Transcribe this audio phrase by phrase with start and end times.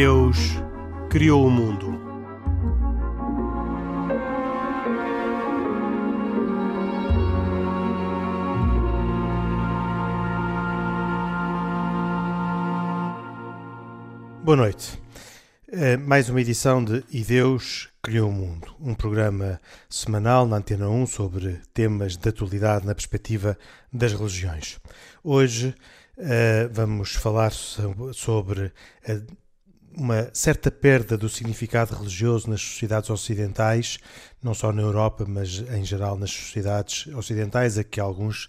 [0.00, 0.36] Deus
[1.10, 1.90] criou o mundo.
[14.44, 15.02] Boa noite.
[15.66, 19.60] Eh, mais uma edição de E Deus Criou o Mundo, um programa
[19.90, 23.58] semanal na Antena 1 sobre temas de atualidade na perspectiva
[23.92, 24.78] das religiões.
[25.24, 25.74] Hoje
[26.16, 28.72] uh, vamos falar sobre
[29.04, 29.47] a
[29.98, 33.98] uma certa perda do significado religioso nas sociedades ocidentais,
[34.40, 38.44] não só na Europa, mas em geral nas sociedades ocidentais, a que alguns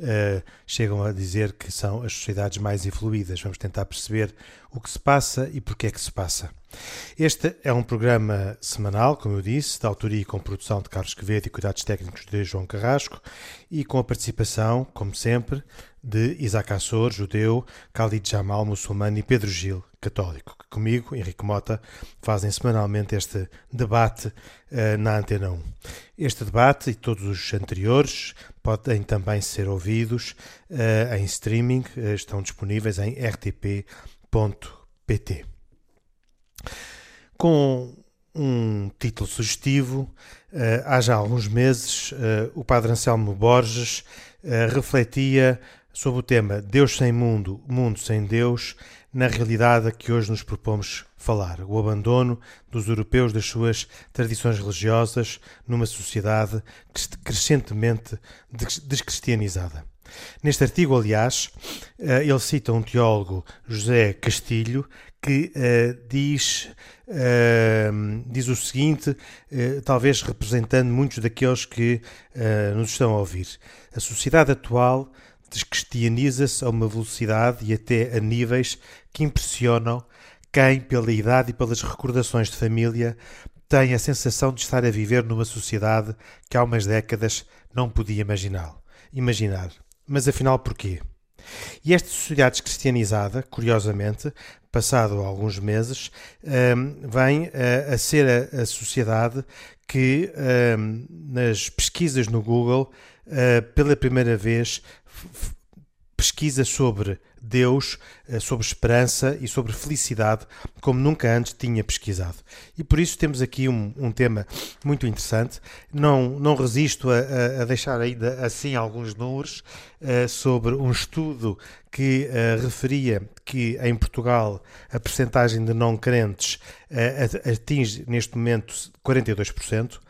[0.00, 3.40] uh, chegam a dizer que são as sociedades mais evoluídas.
[3.42, 4.34] Vamos tentar perceber
[4.72, 6.48] o que se passa e porque é que se passa.
[7.18, 11.12] Este é um programa semanal, como eu disse, de autoria e com produção de Carlos
[11.12, 13.20] Quevedo e cuidados técnicos de João Carrasco
[13.70, 15.62] e com a participação, como sempre,
[16.04, 21.80] de Isaac Assor, judeu, Khalid Jamal, muçulmano e Pedro Gil, católico, que comigo, Henrique Mota,
[22.20, 25.62] fazem semanalmente este debate uh, na Antena 1.
[26.18, 30.36] Este debate e todos os anteriores podem também ser ouvidos
[30.70, 33.86] uh, em streaming, uh, estão disponíveis em rtp.pt.
[37.38, 37.96] Com
[38.34, 40.12] um título sugestivo,
[40.86, 42.12] há já alguns meses,
[42.54, 44.02] o padre Anselmo Borges
[44.72, 45.60] refletia
[45.94, 48.74] sobre o tema Deus sem mundo, mundo sem Deus,
[49.12, 54.58] na realidade a que hoje nos propomos falar, o abandono dos europeus das suas tradições
[54.58, 56.60] religiosas numa sociedade
[57.22, 58.18] crescentemente
[58.50, 59.86] descristianizada.
[60.42, 61.50] Neste artigo, aliás,
[61.98, 64.86] eh, ele cita um teólogo, José Castilho,
[65.22, 66.68] que uh, diz,
[67.08, 69.16] uh, diz o seguinte,
[69.82, 72.02] talvez representando muitos daqueles que
[72.76, 73.48] nos estão a ouvir.
[73.96, 75.10] A sociedade atual
[75.54, 78.78] descristianiza-se a uma velocidade e até a níveis
[79.12, 80.04] que impressionam
[80.52, 83.16] quem, pela idade e pelas recordações de família,
[83.68, 86.14] tem a sensação de estar a viver numa sociedade
[86.48, 87.44] que há umas décadas
[87.74, 88.74] não podia imaginar.
[89.12, 89.70] imaginar.
[90.06, 91.00] Mas afinal, porquê?
[91.84, 94.32] E esta sociedade cristianizada, curiosamente,
[94.70, 96.10] passado alguns meses,
[96.42, 97.50] um, vem
[97.92, 99.44] a, ser a, sociedade
[99.86, 100.32] que,
[100.78, 102.92] um, nas pesquisas no Google,
[103.26, 104.82] uh, pela primeira vez
[106.16, 110.46] pesquisa sobre Deus, eh, sobre esperança e sobre felicidade,
[110.80, 112.36] como nunca antes tinha pesquisado.
[112.78, 114.46] E por isso temos aqui um, um tema
[114.82, 115.60] muito interessante.
[115.92, 119.62] Não, não resisto a, a, deixar ainda assim alguns números
[120.00, 121.58] uh, sobre um estudo
[121.92, 126.58] que uh, referia que em Portugal a percentagem de não crentes
[126.90, 128.74] uh, atinge neste momento
[129.04, 130.00] 42%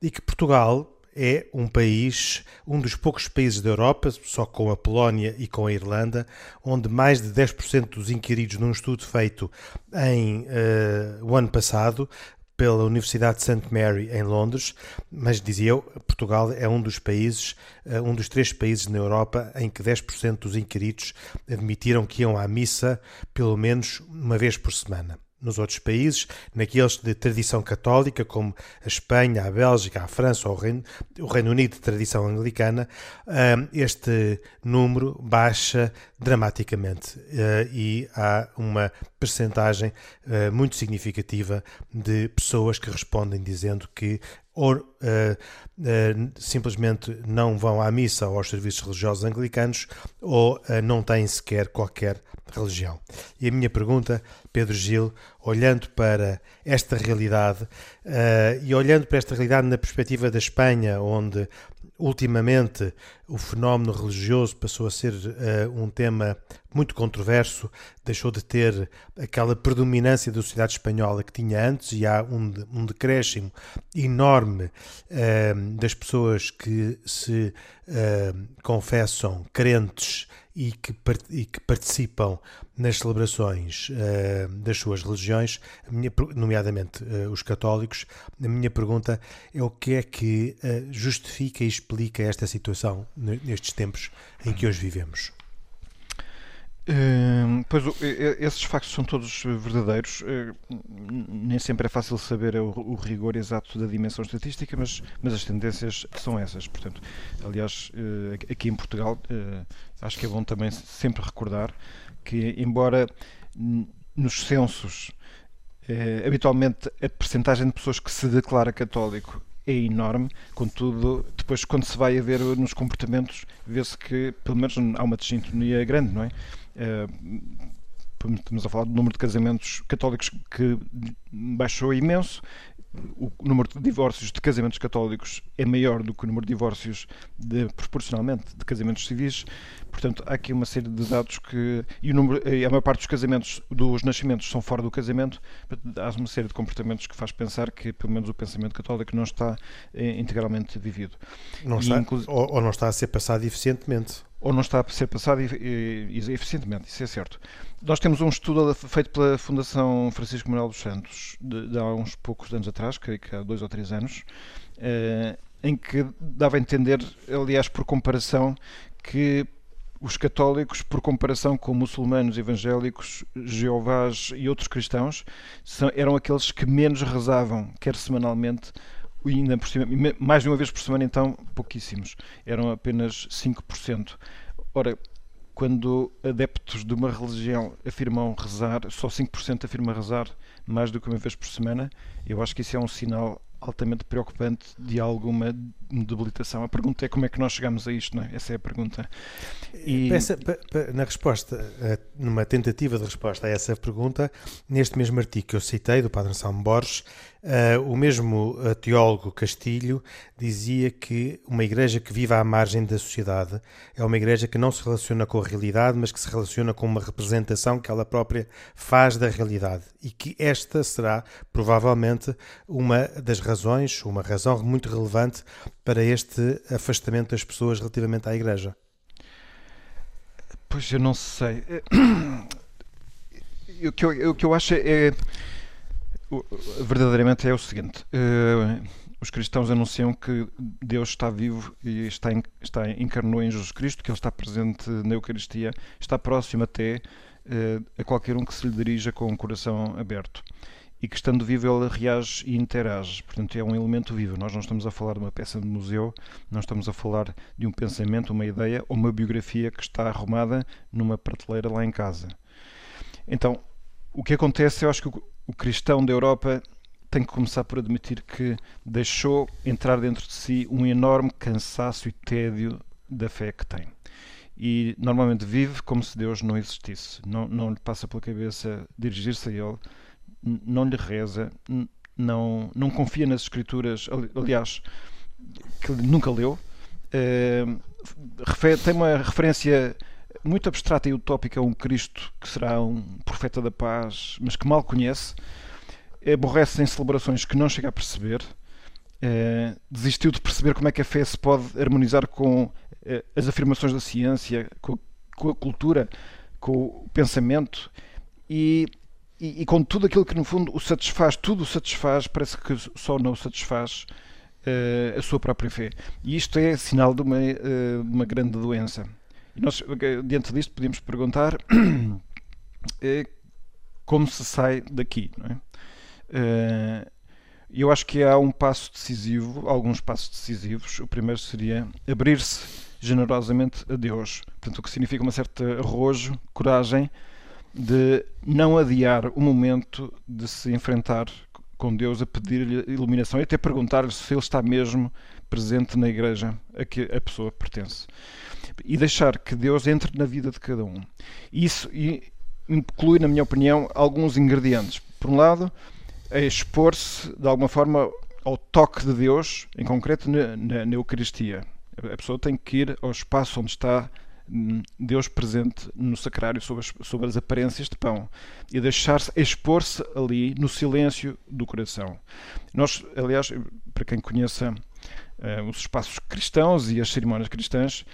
[0.00, 4.76] e que Portugal é um país, um dos poucos países da Europa, só com a
[4.76, 6.26] Polónia e com a Irlanda,
[6.64, 9.50] onde mais de 10% dos inquiridos num estudo feito
[9.94, 12.08] em uh, o ano passado
[12.56, 13.62] pela Universidade de St.
[13.70, 14.74] Mary em Londres,
[15.10, 19.52] mas dizia eu, Portugal é um dos países, uh, um dos três países na Europa
[19.56, 21.14] em que 10% dos inquiridos
[21.50, 23.00] admitiram que iam à missa
[23.32, 28.88] pelo menos uma vez por semana nos outros países, naqueles de tradição católica, como a
[28.88, 30.82] Espanha, a Bélgica, a França ou o Reino,
[31.20, 32.88] o Reino Unido de tradição anglicana,
[33.72, 38.90] este número baixa dramaticamente eh, e há uma
[39.20, 39.92] percentagem
[40.26, 41.62] eh, muito significativa
[41.92, 44.20] de pessoas que respondem dizendo que
[44.54, 49.86] ou uh, uh, simplesmente não vão à missa ou aos serviços religiosos anglicanos
[50.20, 52.20] ou uh, não têm sequer qualquer
[52.52, 53.00] religião.
[53.40, 54.22] E a minha pergunta,
[54.52, 57.66] Pedro Gil, olhando para esta realidade
[58.62, 61.48] e olhando para esta realidade na perspectiva da Espanha, onde
[61.98, 62.92] ultimamente
[63.28, 66.36] o fenómeno religioso passou a ser uh, um tema
[66.74, 67.70] muito controverso,
[68.04, 72.84] deixou de ter aquela predominância da sociedade espanhola que tinha antes e há um, um
[72.84, 73.52] decréscimo
[73.94, 77.54] enorme uh, das pessoas que se
[77.88, 80.94] uh, confessam crentes e que,
[81.30, 82.38] e que participam
[82.76, 85.60] nas celebrações uh, das suas religiões,
[85.90, 88.06] minha, nomeadamente uh, os católicos,
[88.42, 89.20] a minha pergunta
[89.52, 94.10] é o que é que uh, justifica e explica esta situação nestes tempos
[94.44, 95.32] em que hoje vivemos?
[96.86, 100.20] Uh, pois esses factos são todos verdadeiros.
[100.20, 100.54] Uh,
[101.28, 106.06] nem sempre é fácil saber o, rigor exato da dimensão estatística, mas, mas as tendências
[106.16, 106.66] são essas.
[106.68, 107.00] Portanto,
[107.42, 109.18] aliás, uh, aqui em Portugal,
[110.00, 111.72] acho que é bom também sempre recordar
[112.22, 113.06] que, embora
[114.16, 115.10] nos censos
[116.26, 121.96] habitualmente a percentagem de pessoas que se declara católico é enorme, contudo, depois quando se
[121.96, 126.30] vai a ver nos comportamentos, vê-se que pelo menos há uma desintonia grande, não é?
[126.76, 127.06] Eh,
[128.36, 130.78] estamos a falar do número de casamentos católicos que
[131.30, 132.40] baixou imenso,
[133.16, 137.06] o número de divórcios de casamentos católicos é maior do que o número de divórcios
[137.38, 139.44] de, proporcionalmente de casamentos civis.
[139.90, 141.84] Portanto, há aqui uma série de dados que.
[142.02, 145.40] E o número, a maior parte dos casamentos, dos nascimentos, são fora do casamento.
[145.96, 149.24] Há uma série de comportamentos que faz pensar que, pelo menos, o pensamento católico não
[149.24, 149.56] está
[149.92, 151.16] eh, integralmente vivido.
[151.64, 155.06] Não está, ou, ou não está a ser passado eficientemente ou não está a ser
[155.06, 157.40] passado eficientemente, isso é certo.
[157.82, 162.14] Nós temos um estudo feito pela Fundação Francisco Manuel dos Santos, de, de, há uns
[162.14, 164.22] poucos anos atrás, creio que há dois ou três anos,
[164.78, 168.54] eh, em que dava a entender, aliás, por comparação,
[169.02, 169.46] que
[170.04, 175.24] os católicos, por comparação com muçulmanos, evangélicos, jeovás e outros cristãos,
[175.64, 178.70] são, eram aqueles que menos rezavam, quer semanalmente,
[179.24, 179.86] e ainda por cima,
[180.18, 182.16] mais de uma vez por semana, então, pouquíssimos.
[182.44, 184.16] Eram apenas 5%.
[184.74, 184.98] Ora,
[185.54, 190.28] quando adeptos de uma religião afirmam rezar, só 5% afirma rezar
[190.66, 191.88] mais do que uma vez por semana,
[192.26, 195.54] eu acho que isso é um sinal altamente preocupante de alguma
[195.90, 196.62] debilitação.
[196.62, 198.30] A pergunta é como é que nós chegamos a isto, não é?
[198.34, 199.08] Essa é a pergunta.
[199.72, 200.08] E...
[200.10, 200.38] Pensa,
[200.92, 204.30] na resposta, eh, numa tentativa de resposta a essa pergunta,
[204.68, 207.04] neste mesmo artigo que eu citei, do Padre Anselmo Borges,
[207.44, 210.02] Uh, o mesmo uh, teólogo Castilho
[210.34, 213.60] dizia que uma igreja que vive à margem da sociedade
[213.94, 216.86] é uma igreja que não se relaciona com a realidade, mas que se relaciona com
[216.86, 219.84] uma representação que ela própria faz da realidade.
[220.02, 222.34] E que esta será, provavelmente,
[222.66, 225.44] uma das razões, uma razão muito relevante
[225.84, 228.74] para este afastamento das pessoas relativamente à igreja.
[230.66, 231.62] Pois eu não sei.
[233.82, 235.12] O que eu, o que eu acho é
[236.84, 238.82] verdadeiramente é o seguinte: uh,
[239.20, 240.46] os cristãos anunciam que
[240.82, 242.30] Deus está vivo e está,
[242.60, 247.00] está encarnou em Jesus Cristo, que Ele está presente na Eucaristia, está próximo até
[247.46, 250.42] uh, a qualquer um que se lhe dirija com o coração aberto.
[251.02, 253.22] E que estando vivo ele reage e interage.
[253.24, 254.38] Portanto, é um elemento vivo.
[254.38, 256.14] Nós não estamos a falar de uma peça de museu,
[256.50, 260.66] não estamos a falar de um pensamento, uma ideia ou uma biografia que está arrumada
[260.90, 262.28] numa prateleira lá em casa.
[263.28, 263.60] Então,
[264.14, 265.10] o que acontece, eu acho que
[265.46, 266.62] o cristão da Europa
[267.10, 272.12] tem que começar por admitir que deixou entrar dentro de si um enorme cansaço e
[272.12, 273.86] tédio da fé que tem.
[274.56, 277.20] E normalmente vive como se Deus não existisse.
[277.26, 279.78] Não, não lhe passa pela cabeça dirigir-se a Ele,
[280.42, 281.52] não lhe reza,
[282.16, 284.82] não, não confia nas Escrituras, aliás,
[285.80, 286.58] que nunca leu.
[287.14, 287.80] Uh,
[288.84, 289.96] tem uma referência
[290.44, 294.84] muito abstrata e utópica um Cristo que será um profeta da paz, mas que mal
[294.84, 295.34] conhece,
[296.32, 298.42] aborrece em celebrações que não chega a perceber,
[299.20, 302.70] é, desistiu de perceber como é que a fé se pode harmonizar com
[303.04, 304.98] é, as afirmações da ciência, com,
[305.48, 306.08] a cultura,
[306.60, 307.90] com o pensamento
[308.48, 308.86] e,
[309.40, 312.76] e, e, com tudo aquilo que no fundo o satisfaz, tudo o satisfaz, parece que
[312.94, 314.04] só não o satisfaz
[314.66, 315.90] é, a sua própria fé.
[316.22, 319.06] E isto é sinal de uma, de uma grande doença.
[319.56, 319.82] E nós,
[320.24, 321.56] diante disto, podemos perguntar
[323.00, 323.26] eh,
[324.04, 325.30] como se sai daqui.
[325.38, 325.56] Não é?
[326.32, 327.10] Eh,
[327.70, 331.00] eu acho que há um passo decisivo, alguns passos decisivos.
[331.00, 334.42] O primeiro seria abrir-se generosamente a Deus.
[334.60, 337.10] Portanto, o que significa uma certa arrojo, coragem
[337.74, 341.26] de não adiar o momento de se enfrentar
[341.76, 345.12] com Deus a pedir-lhe iluminação e até perguntar-lhe se ele está mesmo
[345.54, 348.08] presente na igreja a que a pessoa pertence
[348.84, 351.00] e deixar que Deus entre na vida de cada um.
[351.52, 351.88] Isso
[352.68, 355.00] inclui, na minha opinião, alguns ingredientes.
[355.20, 355.70] Por um lado,
[356.28, 358.10] é expor-se de alguma forma
[358.44, 361.64] ao toque de Deus, em concreto na, na, na, Eucaristia.
[361.98, 364.10] A pessoa tem que ir ao espaço onde está
[364.50, 368.28] hum, Deus presente no sacrário sobre as, sobre as aparências de pão
[368.72, 372.18] e deixar-se expor-se ali no silêncio do coração.
[372.74, 373.52] Nós, aliás,
[373.94, 374.74] para quem conheça
[375.68, 378.04] os espaços cristãos e as cerimónias cristãs,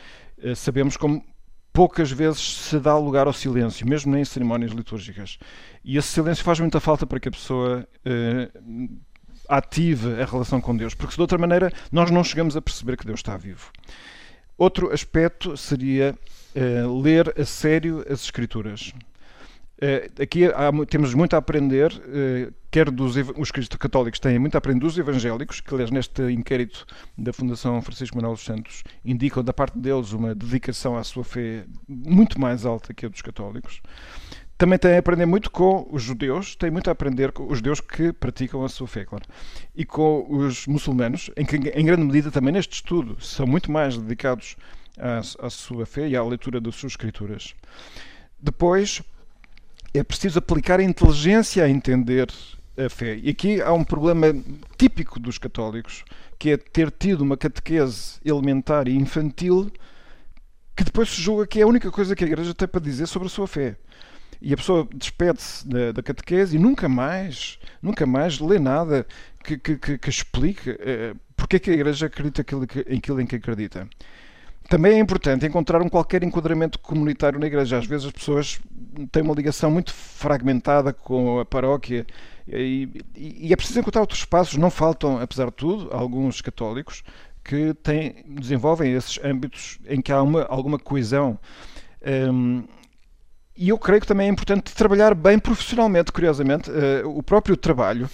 [0.43, 1.25] eh, sabemos como
[1.73, 5.39] poucas vezes se dá lugar ao silêncio, mesmo em cerimónias litúrgicas.
[5.85, 9.01] E esse silêncio faz muita falta para que a pessoa uh,
[9.49, 12.97] ative a relação com Deus, porque se de outra maneira nós não chegamos a perceber
[12.97, 13.71] que Deus está vivo.
[14.59, 16.19] Outro aspecto seria
[17.03, 18.93] ler a sério as Escrituras.
[19.83, 24.59] Uh, aqui há, temos muito a aprender, uh, quer dos os católicos têm muito a
[24.59, 26.85] aprender dos evangélicos, que aliás neste inquérito
[27.17, 31.65] da Fundação Francisco Manuel dos Santos indicam da parte deles uma dedicação à sua fé
[31.89, 33.81] muito mais alta que a dos católicos.
[34.59, 37.81] Também têm a aprender muito com os judeus, têm muito a aprender com os judeus
[37.81, 39.25] que praticam a sua fé, claro.
[39.75, 43.97] E com os muçulmanos, em que em grande medida também neste estudo são muito mais
[43.97, 44.57] dedicados
[44.99, 47.55] à, à sua fé e à leitura das suas escrituras.
[48.39, 49.03] Depois,
[49.93, 52.29] é preciso aplicar a inteligência a entender
[52.77, 53.17] a fé.
[53.17, 54.35] E aqui há um problema
[54.79, 56.05] típico dos católicos,
[56.39, 59.71] que é ter tido uma catequese elementar e infantil
[60.77, 63.07] que depois se julga que é a única coisa que a Igreja tem para dizer
[63.07, 63.77] sobre a sua fé.
[64.41, 69.07] E a pessoa despede-se da, da, catequese e nunca mais, nunca mais lê nada
[69.45, 73.27] que, que, que, que explique eh, porque é que a Igreja acredita aquilo, aquilo em
[73.27, 73.87] que acredita.
[74.69, 77.79] Também é importante encontrar um qualquer enquadramento comunitário na Igreja.
[77.79, 78.61] Às vezes as pessoas
[79.11, 82.07] têm uma ligação muito fragmentada com a paróquia
[82.47, 84.57] e, e é preciso encontrar outros espaços.
[84.57, 87.03] Não faltam, apesar de tudo, alguns católicos
[87.43, 91.39] que têm, desenvolvem esses âmbitos em que há uma, alguma coesão.
[92.33, 92.65] Um,
[93.61, 98.09] e eu creio que também é importante trabalhar bem profissionalmente, curiosamente, uh, o próprio trabalho,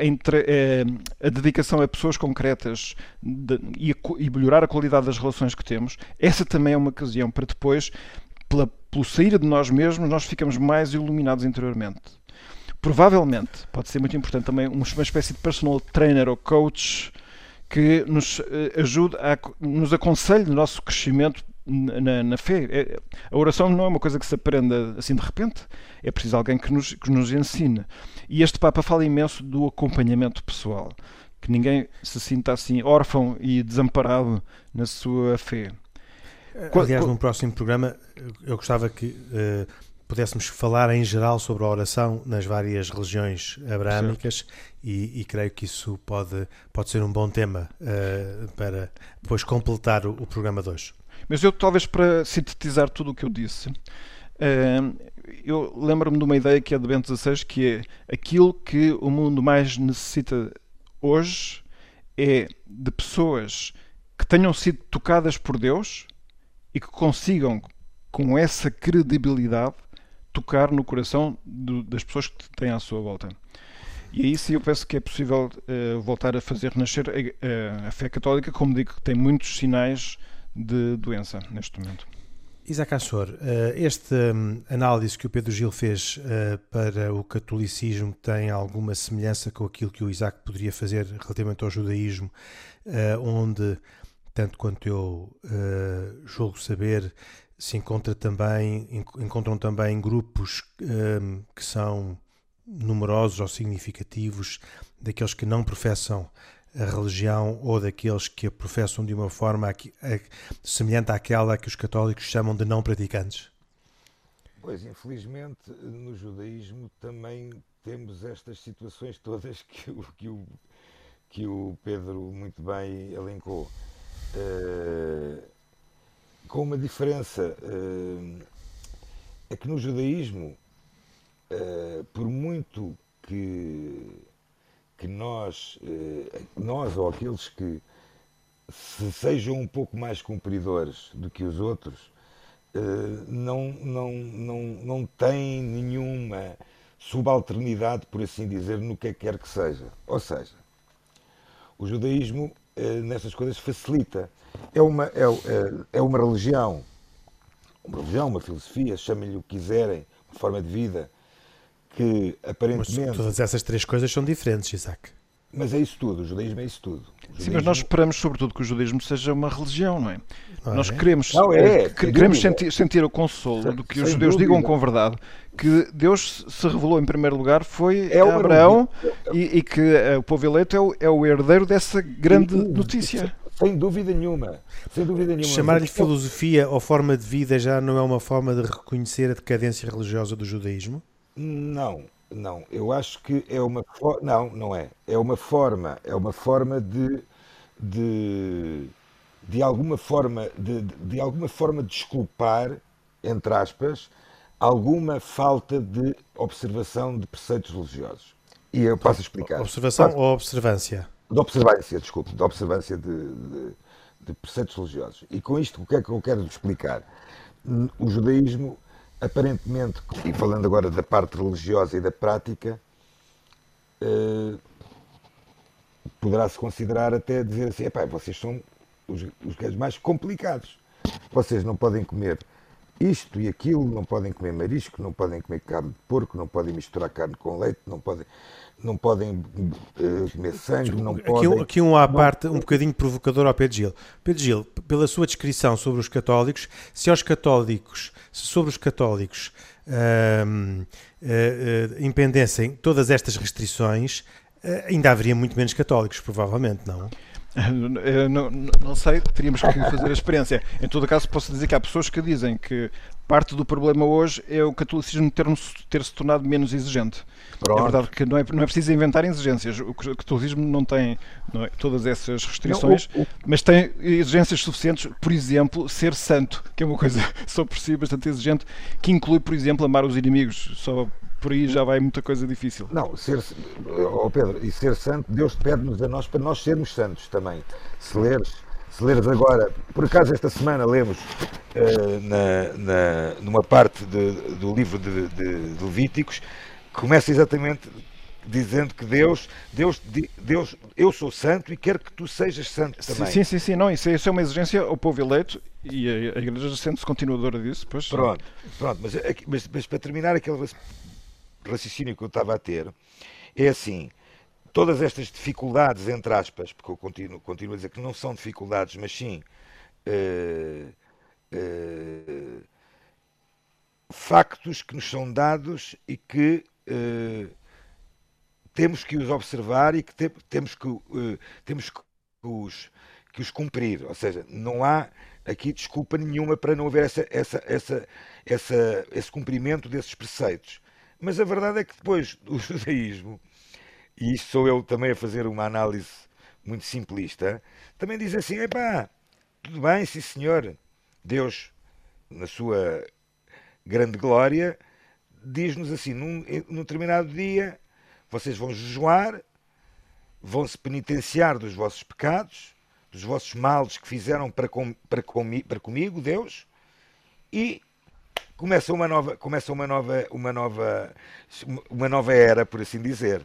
[0.00, 5.16] entre, uh, a dedicação a pessoas concretas de, e, a, e, melhorar a qualidade das
[5.16, 7.92] relações que temos, essa também é uma ocasião para depois,
[8.48, 12.02] pela, pelo sair de nós mesmos, nós ficamos mais iluminados interiormente.
[12.80, 17.12] Provavelmente, pode ser muito importante também uma espécie de personal trainer ou coach
[17.68, 22.66] que nos eh, ajude, a, nos aconselhe no nosso crescimento na, na, fé.
[22.70, 22.98] É,
[23.30, 25.62] a oração não é uma coisa que se aprenda assim de repente,
[26.02, 27.84] é preciso alguém que nos, que nos ensine.
[28.28, 30.90] E este Papa fala imenso do acompanhamento pessoal,
[31.40, 34.42] que ninguém se sinta assim órfão e desamparado
[34.74, 35.70] na sua fé.
[36.74, 37.96] Aliás, num próximo programa,
[38.44, 39.66] eu gostava que uh,
[40.08, 44.46] pudéssemos falar em geral sobre a oração nas várias religiões abraâmicas
[44.82, 48.90] e, e, creio que isso pode, pode ser um bom tema uh, para
[49.22, 50.94] depois completar o, o, programa de hoje.
[51.28, 54.96] Mas eu, talvez para sintetizar tudo o que eu disse, uh,
[55.44, 57.82] eu lembro-me de uma ideia que é de Bento XVI, que é
[58.12, 60.52] aquilo que o mundo mais necessita
[61.00, 61.62] hoje
[62.16, 63.72] é de pessoas
[64.18, 66.06] que tenham sido tocadas por Deus
[66.74, 67.62] e que consigam,
[68.10, 69.74] com essa credibilidade,
[70.32, 73.28] tocar no coração do, das pessoas que têm à sua volta.
[74.12, 77.90] E aí sim eu penso que é possível uh, voltar a fazer renascer a, a,
[77.90, 80.16] fé católica, como digo, que tem muitos sinais
[80.58, 82.06] de doença neste momento.
[82.66, 83.36] Isaac Assor, uh,
[83.74, 89.50] esta um, análise que o Pedro Gil fez uh, para o catolicismo tem alguma semelhança
[89.50, 92.30] com aquilo que o Isaac poderia fazer relativamente ao judaísmo,
[93.22, 93.78] onde,
[94.32, 95.30] tanto quanto eu
[96.24, 97.12] julgo saber,
[97.58, 102.16] se encontra também, encontram também grupos um, que são
[102.66, 104.60] numerosos ou significativos
[105.00, 106.30] daqueles que não professam
[106.74, 109.68] a religião ou daqueles que a professam de uma forma
[110.62, 113.50] semelhante àquela que os católicos chamam de não praticantes?
[114.60, 117.50] Pois, infelizmente, no judaísmo também
[117.84, 120.46] temos estas situações todas que o, que o,
[121.30, 123.70] que o Pedro muito bem elencou.
[124.34, 125.42] Uh,
[126.48, 127.54] com uma diferença.
[127.62, 128.42] Uh,
[129.50, 130.56] é que no judaísmo,
[131.50, 134.22] uh, por muito que,
[134.98, 137.80] que nós, uh, nós ou aqueles que
[138.70, 142.12] se sejam um pouco mais cumpridores do que os outros,
[143.26, 146.56] não, não, não, não têm nenhuma
[146.98, 149.86] subalternidade, por assim dizer, no que é quer que seja.
[150.06, 150.54] Ou seja,
[151.78, 152.52] o judaísmo
[153.04, 154.30] nestas coisas facilita.
[154.74, 155.24] É uma, é,
[155.94, 156.84] é uma religião,
[157.84, 161.10] uma religião, uma filosofia, chamem-lhe o que quiserem, uma forma de vida,
[161.90, 163.08] que aparentemente.
[163.08, 165.10] Mas todas essas três coisas são diferentes, Isaac.
[165.52, 167.04] Mas é isso tudo, o judaísmo é isso tudo.
[167.22, 167.44] Judaísmo...
[167.44, 170.20] Sim, mas nós esperamos sobretudo que o judaísmo seja uma religião, não é?
[170.64, 170.94] Não nós é?
[170.94, 174.54] queremos, não, é, queremos sentir, sentir, o consolo de que os judeus dúvida.
[174.54, 175.16] digam com verdade
[175.56, 178.88] que Deus se revelou em primeiro lugar foi é a Abraão
[179.32, 183.34] e, e, que uh, o povo eleito é o, é o herdeiro dessa grande notícia.
[183.58, 184.60] Sem dúvida nenhuma.
[184.94, 185.52] Sem dúvida nenhuma.
[185.52, 189.90] Chamar-lhe filosofia ou forma de vida já não é uma forma de reconhecer a decadência
[189.90, 191.02] religiosa do judaísmo?
[191.40, 192.64] Não, não.
[192.70, 193.84] Eu acho que é uma
[194.20, 194.90] não, não é.
[195.06, 197.22] É uma forma, é uma forma de
[197.80, 198.88] de,
[199.44, 202.76] de alguma forma de, de alguma forma desculpar
[203.22, 204.10] entre aspas
[204.58, 208.34] alguma falta de observação de preceitos religiosos.
[208.72, 209.60] E eu passo a explicar.
[209.60, 211.08] Observação ou observância?
[211.30, 213.76] de observância, desculpe, de observância de, de,
[214.20, 215.24] de, preceitos religiosos.
[215.30, 217.02] E com isto, o que é que eu quero explicar?
[217.98, 218.78] O judaísmo,
[219.20, 222.80] aparentemente, e falando agora da parte religiosa e da prática,
[224.00, 224.56] eh,
[226.20, 228.60] poderá-se considerar até dizer assim: vocês são
[229.06, 230.78] os, os mais complicados.
[231.32, 232.38] Vocês não podem comer
[233.00, 236.74] isto e aquilo, não podem comer marisco, não podem comer carne de porco, não podem
[236.74, 238.26] misturar carne com leite, não podem
[238.82, 241.60] não podem uh, comer sangue, não aqui, podem...
[241.60, 243.94] Aqui um à parte, um bocadinho provocador ao Pedro Gil.
[244.22, 249.52] Pedro Gil, pela sua descrição sobre os católicos, se aos católicos, se sobre os católicos
[249.86, 254.24] uh, uh, impendessem todas estas restrições,
[254.86, 257.08] ainda haveria muito menos católicos, provavelmente, não?
[258.30, 260.62] Não, não, sei, teríamos que fazer a experiência.
[260.80, 262.90] Em todo caso, posso dizer que há pessoas que dizem que
[263.26, 265.46] parte do problema hoje é o catolicismo ter,
[265.90, 267.24] ter se tornado menos exigente.
[267.60, 267.78] Pronto.
[267.78, 269.80] É verdade que não é, não é preciso inventar exigências.
[269.80, 271.18] O catolicismo não tem
[271.52, 273.26] não é, todas essas restrições, não, o, o...
[273.46, 277.96] mas tem exigências suficientes, por exemplo, ser santo, que é uma coisa só por si
[277.96, 278.64] bastante exigente,
[279.02, 280.72] que inclui, por exemplo, amar os inimigos.
[280.76, 281.06] Só
[281.40, 282.88] por aí já vai muita coisa difícil.
[282.90, 283.42] Não, ser,
[283.86, 287.62] oh Pedro, e ser santo, Deus pede-nos a nós para nós sermos santos também.
[287.98, 288.54] Se leres,
[288.90, 294.74] se leres agora, por acaso esta semana lemos uh, na, na, numa parte de, do
[294.74, 296.42] livro de, de, de Levíticos,
[296.92, 297.88] começa exatamente
[298.48, 300.00] dizendo que Deus, Deus,
[300.38, 303.30] Deus, eu sou santo e quero que tu sejas santo também.
[303.30, 306.38] Sim, sim, sim, não, isso, é, isso é uma exigência ao povo eleito e a,
[306.38, 307.86] a Igreja sente-se continuadora disso.
[307.88, 308.42] Pois, pronto,
[308.78, 309.14] pronto mas,
[309.46, 310.56] mas, mas, para terminar aquele
[311.70, 312.92] raciocínio que eu estava a ter,
[313.54, 314.10] é assim,
[314.72, 318.96] todas estas dificuldades, entre aspas, porque eu continuo, continuo a dizer que não são dificuldades,
[318.96, 319.42] mas sim
[320.06, 320.94] uh,
[321.52, 322.62] uh,
[324.10, 327.54] factos que nos são dados e que uh,
[328.72, 330.88] temos que os observar e que te, temos que,
[331.64, 332.00] temos que
[332.42, 332.90] os,
[333.32, 334.04] que os cumprir.
[334.04, 335.08] Ou seja, não há
[335.44, 338.08] aqui desculpa nenhuma para não haver essa, essa, essa,
[338.46, 340.80] essa, esse cumprimento desses preceitos.
[341.20, 343.40] Mas a verdade é que depois o judaísmo,
[344.16, 346.08] e isto sou eu também a fazer uma análise
[346.64, 347.62] muito simplista,
[347.96, 349.10] também diz assim: epá,
[349.62, 350.76] tudo bem, sim senhor,
[351.24, 351.72] Deus,
[352.30, 353.04] na sua
[353.84, 354.78] grande glória,
[355.44, 357.80] diz-nos assim: num, num determinado dia,
[358.30, 359.42] vocês vão jejuar,
[360.40, 362.74] vão se penitenciar dos vossos pecados,
[363.10, 366.66] dos vossos males que fizeram para, com, para, comi, para comigo, Deus,
[367.52, 367.82] e
[368.58, 371.14] começa uma nova, começa uma nova, uma nova,
[371.88, 373.40] uma nova era, por assim dizer.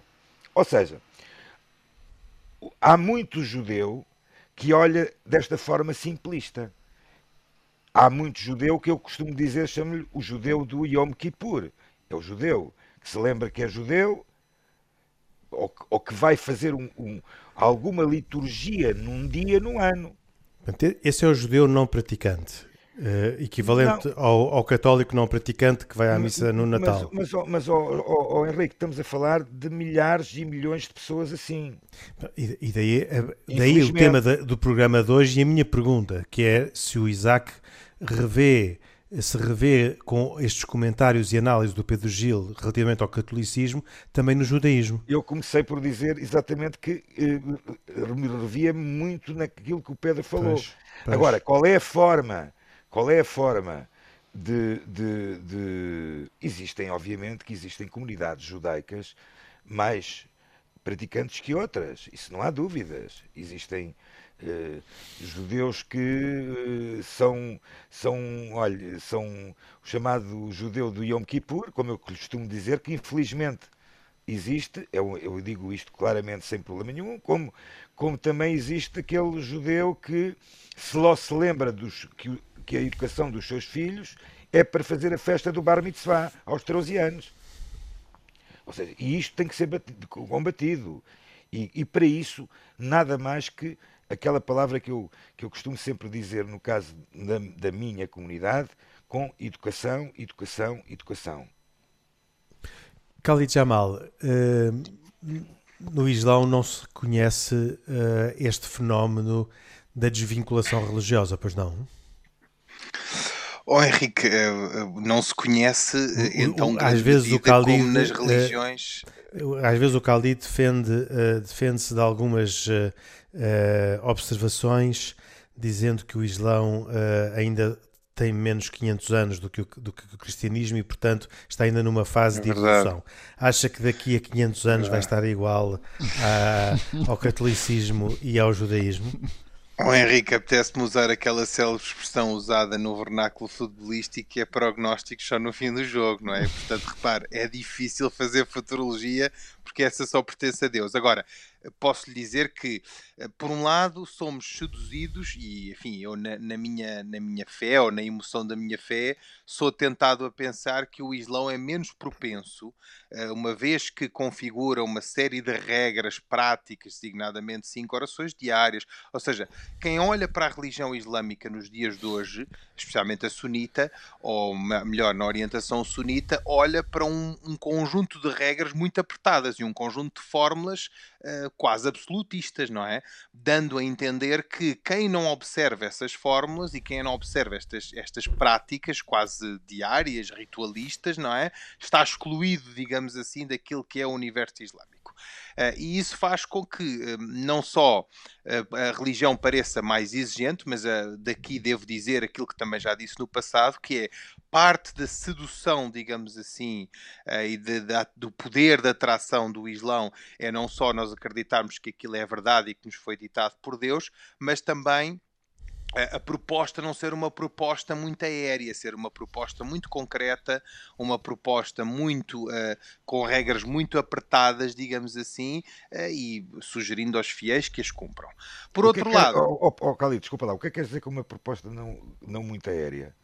[0.56, 1.00] Ou seja,
[2.82, 4.04] há muito judeu
[4.56, 6.74] que olha desta forma simplista.
[7.94, 11.70] Há muito judeu que eu costumo dizer, chamo-lhe o judeu do Yom Kippur.
[12.10, 14.26] É o judeu que se lembra que é judeu
[15.52, 17.22] ou, ou que vai fazer um, um,
[17.56, 20.18] alguma liturgia num dia no ano.
[21.04, 22.73] Esse é o judeu não praticante.
[22.96, 27.10] Uh, equivalente ao, ao, católico não praticante que vai à missa no Natal.
[27.12, 30.94] Mas, mas, mas oh, oh, oh, Henrique, estamos a falar de milhares e milhões de
[30.94, 31.76] pessoas assim.
[32.38, 36.24] E, e daí, eh, daí o tema do programa de hoje e a minha pergunta,
[36.30, 37.52] que é se o Isaac
[38.00, 38.80] revê,
[39.20, 44.44] se revê com estes comentários e análises do Pedro Gil relativamente ao catolicismo, também no
[44.44, 45.02] judaísmo.
[45.08, 47.40] Eu comecei por dizer exatamente que eh,
[48.14, 50.54] me revia muito naquilo que o Pedro falou.
[50.54, 50.76] Pois,
[51.06, 51.16] pois.
[51.16, 52.54] Agora, qual é a forma
[52.94, 53.90] qual é a forma
[54.32, 59.16] de, de, de, Existem, obviamente, que existem comunidades judaicas
[59.66, 60.28] mais
[60.84, 63.24] praticantes que outras, isso não há dúvidas.
[63.36, 63.96] Existem
[64.44, 64.80] eh,
[65.20, 68.16] judeus que eh, são, são,
[68.54, 69.26] olha, são
[69.84, 73.68] o chamado judeu do Yom Kippur, como eu costumo dizer, que infelizmente
[74.28, 77.52] existe, eu, eu digo isto claramente sem problema nenhum, como,
[77.96, 80.36] como também existe aquele judeu que
[80.76, 84.16] se lá se lembra dos que que a educação dos seus filhos
[84.52, 87.34] é para fazer a festa do Bar Mitzvah aos 13 anos.
[88.66, 91.04] Ou seja, e isto tem que ser batido, combatido.
[91.52, 93.78] E, e, para isso, nada mais que
[94.10, 98.70] aquela palavra que eu, que eu costumo sempre dizer no caso da, da minha comunidade,
[99.08, 101.48] com educação, educação, educação.
[103.24, 104.84] Khalid Jamal, uh,
[105.80, 109.50] no Islão não se conhece uh, este fenómeno
[109.96, 111.88] da desvinculação religiosa, pois não?
[113.66, 118.12] Oh Henrique, eh, eh, não se conhece eh, então às vezes o Khalid, como nas
[118.12, 119.04] religiões.
[119.64, 121.08] Às vezes o Khalid defende,
[121.42, 122.68] defende-se de algumas
[124.04, 125.16] observações
[125.58, 126.88] dizendo que o Islão
[127.36, 127.80] ainda
[128.14, 131.82] tem menos 500 anos do que, o, do que o cristianismo e, portanto, está ainda
[131.82, 133.04] numa fase é de evolução.
[133.36, 135.80] Acha que daqui a 500 anos é vai estar igual
[136.22, 139.12] a, ao catolicismo e ao judaísmo?
[139.80, 145.40] Oh, Henrique, apetece-me usar aquela célebre expressão usada no vernáculo futebolístico que é prognóstico só
[145.40, 146.48] no fim do jogo, não é?
[146.48, 149.32] Portanto, repare, é difícil fazer futurologia
[149.64, 150.94] porque essa só pertence a Deus.
[150.94, 151.26] Agora,
[151.72, 152.82] posso lhe dizer que,
[153.18, 157.80] eh, por um lado, somos seduzidos, e enfim, eu na, na, minha, na minha fé
[157.80, 161.92] ou na emoção da minha fé, sou tentado a pensar que o Islão é menos
[161.92, 162.74] propenso,
[163.12, 168.86] eh, uma vez que configura uma série de regras práticas, designadamente cinco orações diárias.
[169.12, 169.48] Ou seja,
[169.80, 175.14] quem olha para a religião islâmica nos dias de hoje, especialmente a sunita, ou melhor,
[175.14, 180.22] na orientação sunita, olha para um, um conjunto de regras muito apertadas e um conjunto
[180.22, 180.90] de fórmulas
[181.22, 183.02] uh, quase absolutistas, não é?
[183.34, 188.28] Dando a entender que quem não observa essas fórmulas e quem não observa estas, estas
[188.28, 191.52] práticas quase diárias, ritualistas, não é?
[191.80, 194.93] Está excluído, digamos assim, daquilo que é o universo islâmico.
[195.54, 200.64] Uh, e isso faz com que uh, não só uh, a religião pareça mais exigente,
[200.68, 200.84] mas
[201.20, 204.10] daqui devo dizer aquilo que também já disse no passado, que é
[204.50, 206.88] parte da sedução, digamos assim,
[207.48, 211.90] e de, de, do poder da atração do Islão é não só nós acreditarmos que
[211.90, 215.20] aquilo é verdade e que nos foi ditado por Deus, mas também
[215.96, 220.62] a, proposta não ser uma proposta muito aérea, ser uma proposta muito concreta,
[220.98, 227.70] uma proposta muito uh, com regras muito apertadas, digamos assim, uh, e sugerindo aos fiéis
[227.70, 228.30] que as cumpram.
[228.72, 229.40] Por o que outro é que, lado.
[229.40, 231.70] Oh, oh, oh, Cali, desculpa lá, o que é que quer dizer com uma proposta
[231.70, 233.16] não, não muito aérea?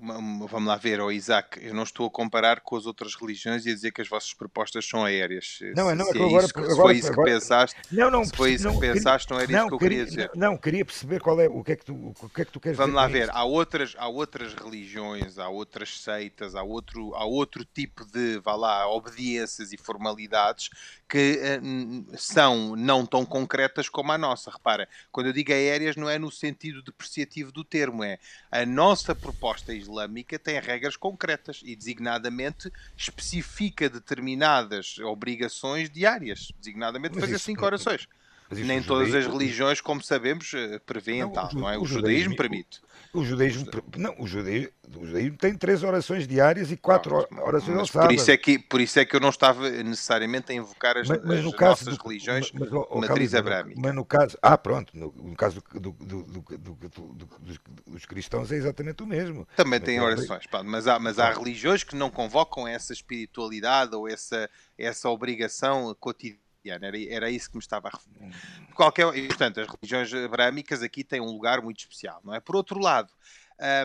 [0.00, 3.70] Vamos lá ver, oh Isaac, eu não estou a comparar com as outras religiões e
[3.70, 5.58] a dizer que as vossas propostas são aéreas.
[5.74, 8.24] Não, não, se, é agora, isso, agora, se foi isso agora, que pensaste, não, não,
[8.24, 10.30] se foi isso não, que pensaste, não era não, isso que eu queria, dizer.
[10.34, 12.60] Não, queria perceber qual é, o que é que tu, o que é que tu
[12.60, 13.02] queres vamos dizer.
[13.02, 17.64] Vamos lá ver, há outras, há outras religiões, há outras seitas, há outro, há outro
[17.64, 20.70] tipo de, vá lá, obediências e formalidades
[21.08, 24.50] que uh, são não tão concretas como a nossa.
[24.50, 28.18] Repara, quando eu digo aéreas não é no sentido depreciativo do termo, é
[28.50, 37.24] a nossa proposta islâmica tem regras concretas e, designadamente, especifica determinadas obrigações diárias, designadamente Mas
[37.24, 38.08] fazer isso, cinco orações.
[38.50, 41.76] Nem todas as religiões, como sabemos, eh, prevêem tal, não é?
[41.76, 42.80] O, o judaísmo, judaísmo permite.
[43.12, 47.42] O, o judaísmo, não, o judaísmo, o judaísmo tem três orações diárias e quatro não,
[47.42, 48.08] orações ao sábado.
[48.08, 51.08] Por isso, é que, por isso é que eu não estava necessariamente a invocar as,
[51.08, 53.78] mas, mas as nossas do, religiões mas, mas, oh, matriz abrâmica.
[53.80, 59.06] Mas no caso, ah, pronto, no, no caso do, dos, dos, cristãos é exatamente o
[59.06, 59.46] mesmo.
[59.56, 63.94] Também tem é orações, pá, mas, há, mas há religiões que não convocam essa espiritualidade
[63.94, 68.34] ou essa, essa obrigação cotidiana era, era isso que me estava a referir.
[68.74, 72.40] Qualquer, e, portanto, as religiões abrâmicas aqui têm um lugar muito especial, não é?
[72.40, 73.12] Por outro lado,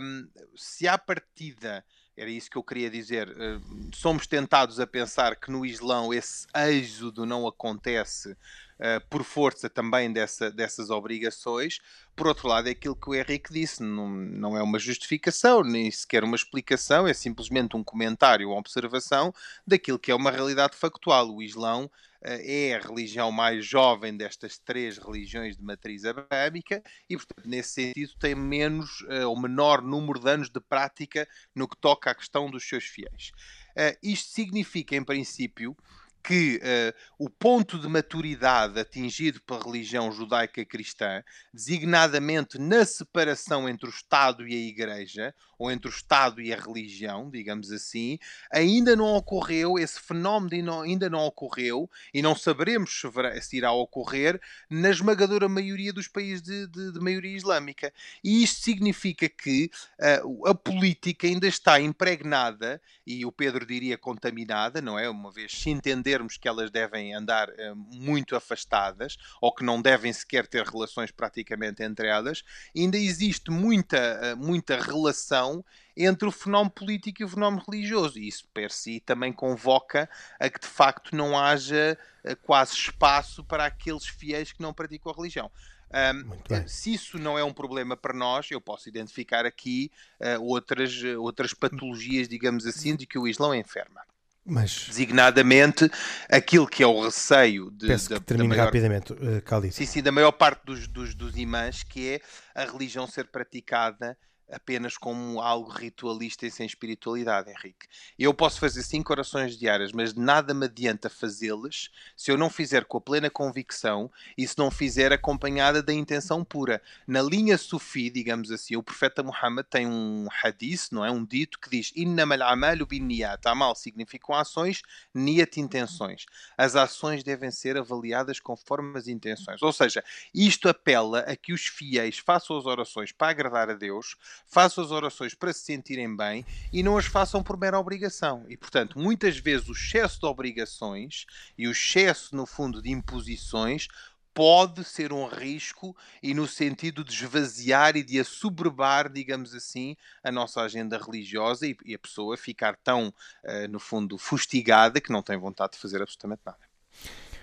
[0.02, 1.84] um, se há partida,
[2.16, 3.62] era isso que eu queria dizer, uh,
[3.94, 8.36] somos tentados a pensar que no Islão esse êxodo não acontece
[8.74, 11.80] Uh, por força também dessa, dessas obrigações.
[12.16, 15.90] Por outro lado, é aquilo que o Henrique disse, não, não é uma justificação, nem
[15.90, 19.34] sequer uma explicação, é simplesmente um comentário, uma observação
[19.66, 21.30] daquilo que é uma realidade factual.
[21.30, 21.90] O Islão
[22.24, 28.14] é a religião mais jovem destas três religiões de matriz abrâmica e, portanto, nesse sentido,
[28.20, 32.50] tem menos uh, ou menor número de anos de prática no que toca à questão
[32.50, 33.32] dos seus fiéis.
[33.72, 35.76] Uh, isto significa, em princípio,
[36.24, 41.22] que uh, o ponto de maturidade atingido pela religião judaica cristã,
[41.54, 46.58] designadamente na separação entre o Estado e a Igreja, ou entre o Estado e a
[46.58, 48.18] religião, digamos assim,
[48.52, 53.02] ainda não ocorreu, esse fenómeno ainda não ocorreu, e não saberemos
[53.42, 57.94] se irá ocorrer na esmagadora maioria dos países de, de, de maioria islâmica.
[58.24, 64.82] E isto significa que uh, a política ainda está impregnada, e o Pedro diria contaminada,
[64.82, 65.10] não é?
[65.10, 65.70] Uma vez se
[66.14, 71.12] entendermos que elas devem andar uh, muito afastadas, ou que não devem sequer ter relações
[71.12, 72.44] praticamente entre elas,
[72.76, 73.98] ainda existe muita,
[74.34, 75.64] uh, muita relação
[75.96, 78.20] entre o fenómeno político e o fenómeno religioso.
[78.20, 83.44] E isso, per si, também convoca a que, de facto, não haja uh, quase espaço
[83.44, 85.52] para aqueles fiéis que não praticam a religião.
[85.96, 90.92] Um, se isso não é um problema para nós, eu posso identificar aqui uh, outras,
[91.20, 94.02] outras patologias, digamos assim, de que o Islão é enferma.
[94.46, 94.88] Mas...
[94.88, 95.90] Designadamente
[96.30, 97.88] aquilo que é o receio de.
[97.88, 98.66] Peço da, que termine maior...
[98.66, 102.22] rapidamente, uh, Sim, sim, da maior parte dos, dos, dos imãs, que é
[102.54, 104.18] a religião ser praticada
[104.54, 107.88] apenas como algo ritualista e sem espiritualidade, Henrique.
[108.18, 112.86] Eu posso fazer cinco orações diárias, mas nada me adianta fazê-las se eu não fizer
[112.86, 116.82] com a plena convicção e se não fizer acompanhada da intenção pura.
[117.08, 121.12] Na linha sufi, digamos assim, o profeta Muhammad tem um hadith, não é?
[121.12, 123.46] Um dito que diz Innamal amalu bin niyat.
[123.48, 124.82] Amal significam ações,
[125.14, 126.26] niyat intenções.
[126.58, 129.62] As ações devem ser avaliadas conforme as intenções.
[129.62, 134.16] Ou seja, isto apela a que os fiéis façam as orações para agradar a Deus,
[134.46, 138.46] façam as orações para se sentirem bem e não as façam por mera obrigação.
[138.50, 141.26] E, portanto, muitas vezes o excesso de obrigações
[141.58, 143.88] e o excesso, no fundo, de imposições
[144.34, 150.32] pode ser um risco e no sentido de esvaziar e de assoberbar, digamos assim, a
[150.32, 153.10] nossa agenda religiosa e, e a pessoa ficar tão,
[153.44, 156.58] uh, no fundo, fustigada que não tem vontade de fazer absolutamente nada.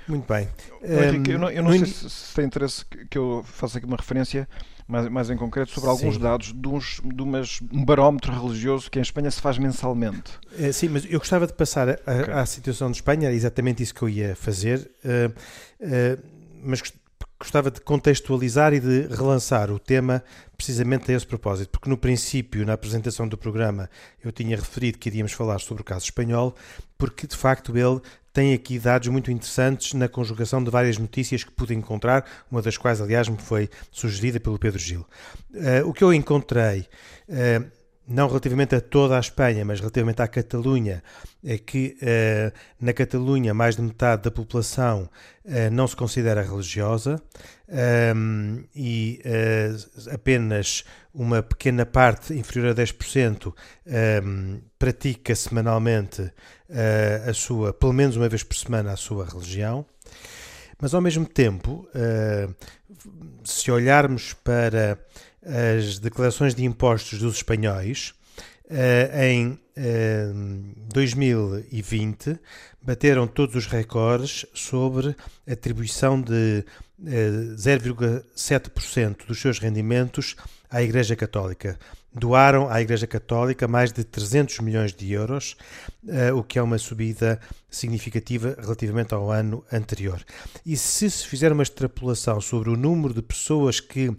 [0.08, 0.48] Muito bem.
[0.82, 3.96] Henrique, eu não, eu não sei se, se, tem interesse que eu faça aqui uma
[3.96, 4.48] referência
[4.90, 6.20] mais, mais em concreto sobre alguns sim.
[6.20, 10.32] dados de, uns, de umas, um barómetro religioso que em Espanha se faz mensalmente.
[10.58, 12.34] É, sim, mas eu gostava de passar a, okay.
[12.34, 14.90] à situação de Espanha, era exatamente isso que eu ia fazer.
[15.04, 15.30] Uh,
[15.80, 16.22] uh,
[16.62, 16.82] mas
[17.40, 20.22] gostava de contextualizar e de relançar o tema
[20.58, 23.88] precisamente a esse propósito, porque no princípio, na apresentação do programa,
[24.22, 26.54] eu tinha referido que iríamos falar sobre o caso espanhol,
[26.98, 27.98] porque de facto ele
[28.32, 32.76] tem aqui dados muito interessantes na conjugação de várias notícias que pude encontrar, uma das
[32.76, 35.06] quais, aliás, me foi sugerida pelo Pedro Gil.
[35.52, 36.86] Uh, o que eu encontrei.
[37.28, 41.00] Uh, não relativamente a toda a Espanha, mas relativamente à Catalunha,
[41.44, 45.08] é que uh, na Catalunha mais de metade da população
[45.72, 47.20] não se considera religiosa
[48.14, 49.20] um, e
[50.12, 53.52] apenas uma pequena parte, inferior a 10%,
[54.22, 56.32] um, pratica semanalmente
[57.28, 59.84] a sua, pelo menos uma vez por semana, a sua religião.
[60.80, 61.86] Mas ao mesmo tempo,
[63.44, 64.98] se olharmos para
[65.44, 68.14] as declarações de impostos dos espanhóis,
[68.70, 70.32] uh, em uh, eh,
[70.92, 72.38] 2020
[72.82, 75.14] bateram todos os recordes sobre
[75.50, 76.64] atribuição de
[76.98, 80.36] uh, eh, 0,7% dos seus rendimentos
[80.70, 81.78] à Igreja Católica
[82.12, 85.56] doaram à Igreja Católica mais de 300 milhões de euros,
[86.04, 90.20] uh, o que é uma subida significativa relativamente ao ano anterior.
[90.66, 94.16] E se se fizer uma extrapolação sobre o número de pessoas que uh,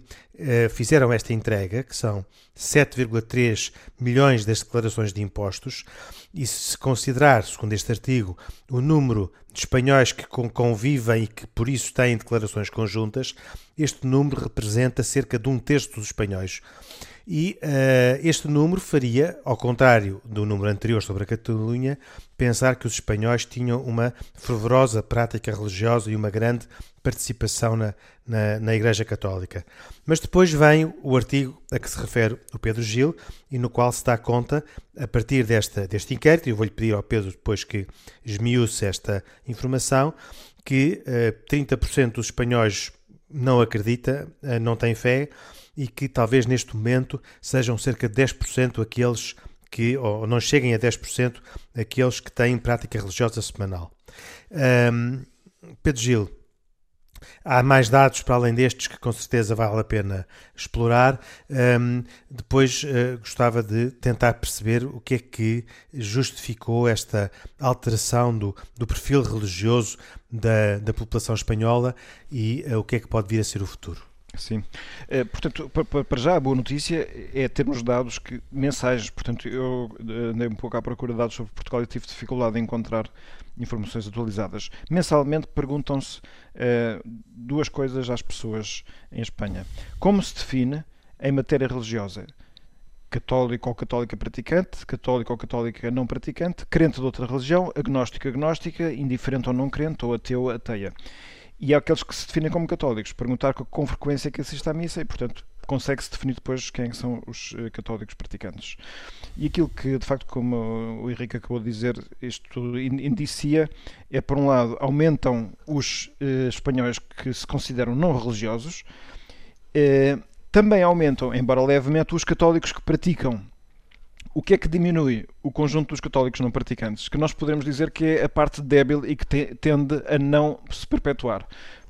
[0.70, 2.24] fizeram esta entrega, que são
[2.56, 5.84] 7,3 milhões das declarações de impostos,
[6.32, 8.38] e se considerar, segundo este artigo,
[8.70, 13.34] o número de espanhóis que convivem e que por isso têm declarações conjuntas,
[13.76, 16.62] este número representa cerca de um terço dos espanhóis
[17.26, 21.98] e uh, este número faria, ao contrário do número anterior sobre a Catalunha,
[22.36, 26.66] pensar que os espanhóis tinham uma fervorosa prática religiosa e uma grande
[27.02, 27.94] participação na,
[28.26, 29.64] na, na, Igreja Católica.
[30.06, 33.16] Mas depois vem o artigo a que se refere o Pedro Gil
[33.50, 34.64] e no qual se dá conta,
[34.96, 37.86] a partir desta, deste inquérito, e eu vou-lhe pedir ao Pedro depois que
[38.24, 40.14] esmiúce esta informação,
[40.64, 42.92] que uh, 30% dos espanhóis
[43.28, 45.28] não acredita, uh, não tem fé,
[45.76, 49.34] e que talvez neste momento sejam cerca de 10% aqueles
[49.70, 51.36] que, ou não cheguem a 10%,
[51.74, 53.90] aqueles que têm prática religiosa semanal.
[54.92, 55.24] Um,
[55.82, 56.30] Pedro Gil,
[57.42, 61.18] há mais dados para além destes que com certeza vale a pena explorar.
[61.48, 68.54] Um, depois uh, gostava de tentar perceber o que é que justificou esta alteração do,
[68.76, 69.96] do perfil religioso
[70.30, 71.94] da, da população espanhola
[72.30, 74.11] e uh, o que é que pode vir a ser o futuro.
[74.34, 74.64] Sim.
[75.08, 75.70] Eh, portanto,
[76.08, 79.10] para já a boa notícia é termos dados que, mensais.
[79.10, 82.58] Portanto, eu eh, andei um pouco à procura de dados sobre Portugal e tive dificuldade
[82.58, 83.10] em encontrar
[83.58, 84.70] informações atualizadas.
[84.90, 89.66] Mensalmente perguntam-se uh, duas coisas às pessoas em Espanha.
[89.98, 90.82] Como se define
[91.20, 92.26] em matéria religiosa?
[93.10, 98.90] Católico ou católica praticante, católico ou católica não praticante, crente de outra religião, agnóstico agnóstica,
[98.90, 100.94] indiferente ou não crente, ou ateu ateia
[101.62, 105.00] e há aqueles que se definem como católicos, perguntar com frequência que assiste à missa
[105.00, 108.76] e, portanto, consegue-se definir depois quem são os eh, católicos praticantes.
[109.36, 110.56] E aquilo que, de facto, como
[111.04, 113.70] o Henrique acabou de dizer, isto indicia
[114.10, 118.82] é, por um lado, aumentam os eh, espanhóis que se consideram não religiosos,
[119.72, 120.18] eh,
[120.50, 123.40] também aumentam, embora levemente, os católicos que praticam
[124.34, 127.08] o que é que diminui o conjunto dos católicos não praticantes?
[127.08, 130.58] Que nós poderemos dizer que é a parte débil e que te, tende a não
[130.70, 131.46] se perpetuar.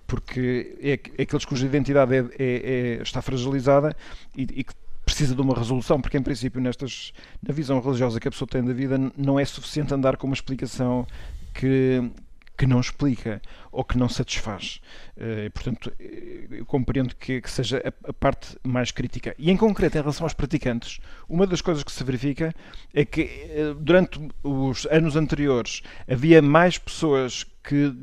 [0.07, 3.97] Porque é, é aqueles cuja identidade é, é, é, está fragilizada
[4.37, 4.75] e, e que
[5.05, 7.13] precisa de uma resolução, porque em princípio nestas,
[7.47, 10.35] na visão religiosa que a pessoa tem da vida não é suficiente andar com uma
[10.35, 11.07] explicação
[11.55, 12.11] que,
[12.57, 14.81] que não explica ou que não satisfaz.
[15.17, 19.35] Uh, portanto, eh, eu compreendo que, que seja a, a, parte mais crítica.
[19.39, 22.55] E em concreto, em relação aos praticantes, uma das coisas que se verifica
[22.93, 27.95] é que uh, durante os anos anteriores havia mais pessoas que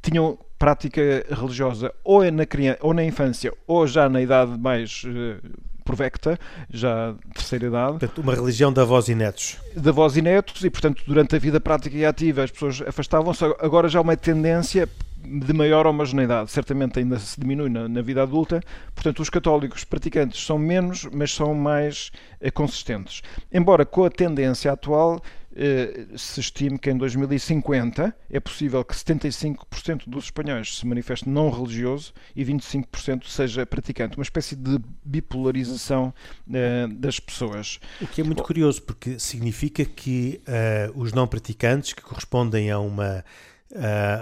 [0.00, 5.71] tinham prática religiosa ou na, criança, ou na infância ou já na idade mais uh,
[5.82, 6.38] provecta,
[6.70, 7.98] já terceira idade.
[7.98, 9.56] Portanto, uma religião de avós e netos.
[9.76, 13.44] De avós e netos, e portanto, durante a vida prática e ativa as pessoas afastavam-se.
[13.60, 14.88] Agora já há uma tendência
[15.24, 16.50] de maior homogeneidade.
[16.50, 18.60] Certamente ainda se diminui na, na, vida adulta.
[18.94, 23.22] Portanto, os católicos praticantes são menos, mas são mais eh, consistentes.
[23.52, 25.20] Embora com a tendência atual
[25.54, 31.50] eh, se estime que em 2050 é possível que 75% dos espanhóis se manifeste não
[31.50, 34.16] religioso e 25% seja praticante.
[34.16, 36.14] Uma espécie de bipolarização
[36.52, 37.78] eh, das pessoas.
[38.00, 42.78] O que é muito curioso, porque significa que uh, os não praticantes, que correspondem a
[42.78, 43.24] uma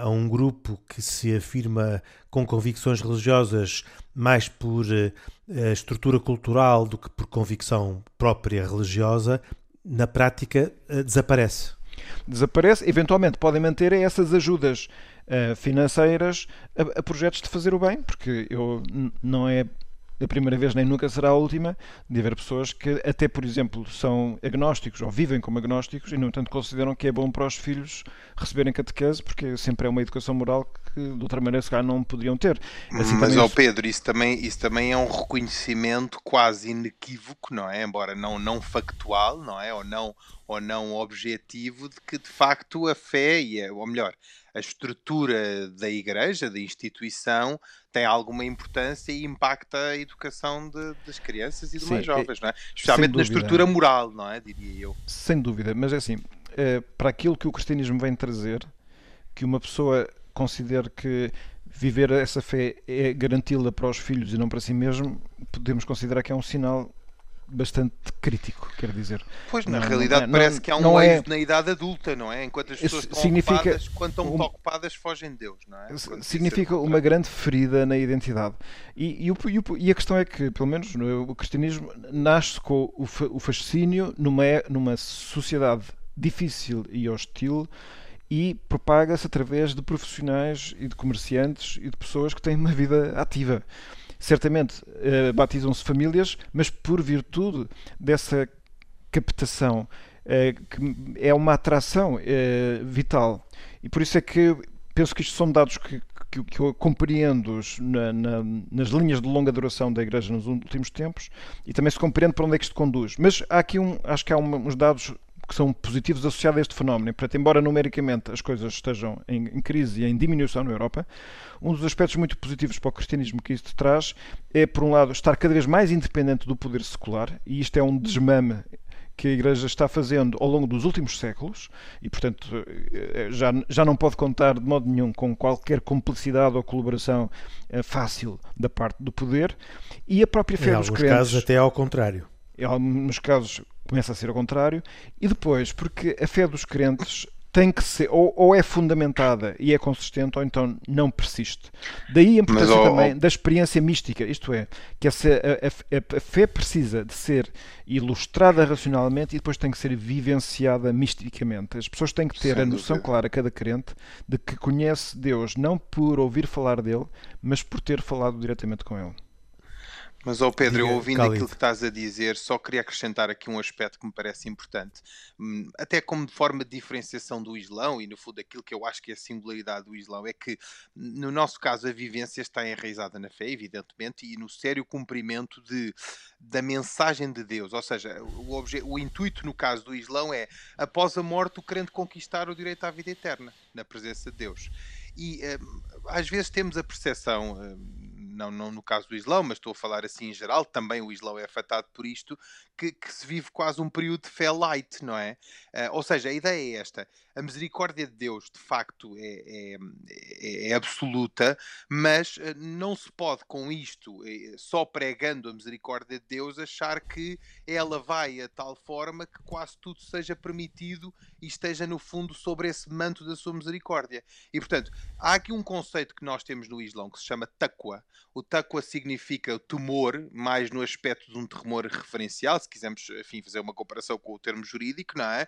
[0.01, 3.83] a um grupo que se afirma com convicções religiosas
[4.13, 9.41] mais por uh, estrutura cultural do que por convicção própria religiosa,
[9.83, 11.71] na prática uh, desaparece.
[12.27, 14.87] Desaparece, eventualmente podem manter essas ajudas
[15.27, 18.81] uh, financeiras a, a, projetos de fazer o bem, porque eu
[19.21, 19.65] não é
[20.23, 21.77] a primeira vez nem nunca será a última,
[22.09, 26.27] de haver pessoas que até, por exemplo, são agnósticos ou vivem como agnósticos e, no
[26.27, 28.03] entanto, consideram que é bom para os filhos
[28.37, 32.03] receberem catequese, porque sempre é uma educação moral que, de outra maneira, se calhar não
[32.03, 32.59] poderiam ter.
[32.91, 37.83] Assim, Mas, ó Pedro, isso também, isso também é um reconhecimento quase inequívoco, não é?
[37.83, 39.73] Embora não, não factual, não é?
[39.73, 40.15] Ou não,
[40.47, 44.13] ou não objetivo, de que, de facto, a fé, e a, ou melhor,
[44.53, 47.59] a estrutura da igreja, da instituição,
[47.91, 52.49] tem alguma importância e impacta a educação de, das crianças e dos mais jovens, não
[52.49, 52.53] é?
[52.75, 54.39] Especialmente na estrutura moral, não é?
[54.39, 54.95] Diria eu.
[55.07, 56.17] Sem dúvida, mas é assim,
[56.57, 58.67] é, para aquilo que o cristianismo vem trazer,
[59.33, 60.07] que uma pessoa
[60.41, 61.31] considere que
[61.65, 66.23] viver essa fé é garanti-la para os filhos e não para si mesmo, podemos considerar
[66.23, 66.89] que é um sinal
[67.47, 69.21] bastante crítico, quer dizer.
[69.49, 71.29] Pois, na não, realidade, não, parece não, que há um eixo é...
[71.29, 72.45] na idade adulta, não é?
[72.45, 74.41] Enquanto as pessoas estão significa ocupadas, quando estão um...
[74.41, 75.87] ocupadas, fogem de Deus, não é?
[75.87, 78.55] Quando significa uma grande ferida na identidade.
[78.95, 82.59] E, e, o, e, o, e, a questão é que, pelo menos, o cristianismo nasce
[82.59, 85.83] com o, o fascínio numa, numa sociedade
[86.15, 87.67] difícil e hostil
[88.31, 93.11] e propaga-se através de profissionais e de comerciantes e de pessoas que têm uma vida
[93.19, 93.61] ativa
[94.21, 97.67] certamente uh, batizam-se famílias, mas por virtude
[97.99, 98.47] dessa
[99.11, 99.87] captação,
[100.25, 103.45] uh, que é uma atração uh, vital.
[103.83, 104.55] E por isso é que
[104.93, 109.27] penso que isto são dados que, que, que eu compreendo na, na, nas linhas de
[109.27, 111.31] longa duração da Igreja nos últimos tempos
[111.65, 113.15] e também se compreende para onde é que isto conduz.
[113.17, 115.15] Mas há aqui um, acho que há um, uns dados
[115.51, 117.13] que são positivos associados a este fenómeno.
[117.13, 121.05] Portanto, embora numericamente as coisas estejam em, em, crise e em diminuição na Europa,
[121.61, 124.15] um dos aspectos muito positivos para o cristianismo que isto traz
[124.53, 127.83] é, por um lado, estar cada vez mais independente do poder secular, e isto é
[127.83, 128.63] um desmame
[129.17, 131.67] que a Igreja está fazendo ao longo dos últimos séculos
[132.01, 132.47] e, portanto,
[132.93, 137.29] eh, já, já não pode contar de modo nenhum com qualquer complicidade ou colaboração
[137.69, 139.55] eh, fácil da parte do poder
[140.07, 141.11] e a própria fé em dos crentes.
[141.11, 142.25] Alguns casos, até ao contrário.
[142.57, 144.81] Em alguns casos, começa a ser ao contrário,
[145.19, 149.73] e depois, porque a fé dos crentes tem que ser, ou, ou, é fundamentada e
[149.73, 151.69] é consistente, ou então não persiste.
[152.13, 154.67] Daí a importância Mas, oh, também da experiência mística, isto é,
[154.99, 157.51] que essa, a, a, a, fé precisa de ser
[157.85, 161.77] ilustrada racionalmente e depois tem que ser vivenciada misticamente.
[161.77, 163.05] As pessoas têm que ter a noção dúvida.
[163.05, 163.93] clara, cada crente,
[164.27, 167.05] de que conhece Deus não por ouvir falar dele,
[167.41, 169.13] mas por ter falado diretamente com ele.
[170.23, 173.59] Mas, oh Pedro, eu ouvindo aquilo que estás a dizer, só queria acrescentar aqui um
[173.59, 175.01] aspecto que me parece importante,
[175.39, 179.01] hum, até como forma de diferenciação do Islão e no fundo aquilo que eu acho
[179.01, 180.57] que é a singularidade do Islão é que,
[180.95, 185.93] no nosso caso, a vivência está enraizada na fé, evidentemente, e no sério cumprimento de,
[186.39, 187.73] da mensagem de Deus.
[187.73, 191.91] Ou seja, o, o intuito no caso do Islão é, após a morte, o crente
[191.91, 194.69] conquistar o direito à vida eterna, na presença de Deus.
[195.17, 199.57] E hum, às vezes temos a percepção hum, não, não no caso do Islão, mas
[199.57, 202.37] estou a falar assim em geral, também o Islão é afetado por isto,
[202.81, 205.37] que, que se vive quase um período de fé light, não é?
[205.71, 209.77] Uh, ou seja, a ideia é esta: a misericórdia de Deus de facto é, é,
[210.09, 211.55] é, é absoluta,
[211.87, 216.99] mas uh, não se pode com isto, uh, só pregando a misericórdia de Deus, achar
[216.99, 222.33] que ela vai a tal forma que quase tudo seja permitido e esteja no fundo
[222.33, 224.23] sobre esse manto da sua misericórdia.
[224.51, 228.03] E portanto, há aqui um conceito que nós temos no Islão que se chama taqwa.
[228.33, 233.59] O taqwa significa temor, mais no aspecto de um temor referencial, se quisermos enfim, fazer
[233.59, 235.45] uma comparação com o termo jurídico, não é?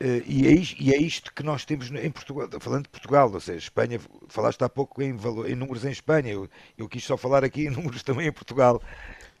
[0.00, 3.30] Uh, e, é isto, e, é isto, que nós temos em Portugal, falando de Portugal,
[3.32, 7.04] ou seja, Espanha, falaste há pouco em, valor, em números em Espanha, eu, eu, quis
[7.04, 8.82] só falar aqui em números também em Portugal.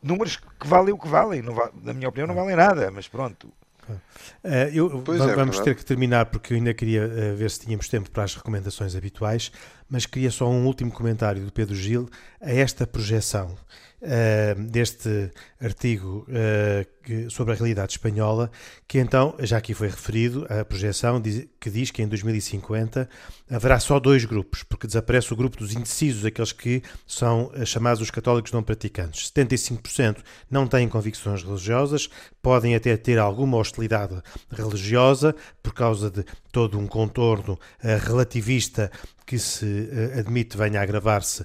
[0.00, 3.52] Números que valem o que valem, não, na minha opinião não valem nada, mas pronto.
[3.88, 7.88] Uh, eu, é, vamos ter que terminar porque eu ainda queria uh, ver se tínhamos
[7.88, 9.52] tempo para as recomendações habituais,
[9.88, 12.08] mas queria só um último comentário do Pedro Gil
[12.40, 13.56] a esta projeção
[14.04, 15.30] uh, deste
[15.60, 18.50] artigo uh, que, sobre a realidade espanhola,
[18.86, 23.08] que então, já aqui foi referido, a projeção diz, que diz que em 2050
[23.50, 28.02] haverá só dois grupos, porque desaparece o grupo dos indecisos, aqueles que são uh, chamados
[28.02, 29.30] os católicos não praticantes.
[29.30, 30.18] 75%
[30.50, 32.08] não têm convicções religiosas,
[32.42, 37.58] podem até ter alguma hostilidade religiosa por causa de todo um contorno
[38.04, 38.90] relativista
[39.26, 41.44] que se uh, admite venha a agravar-se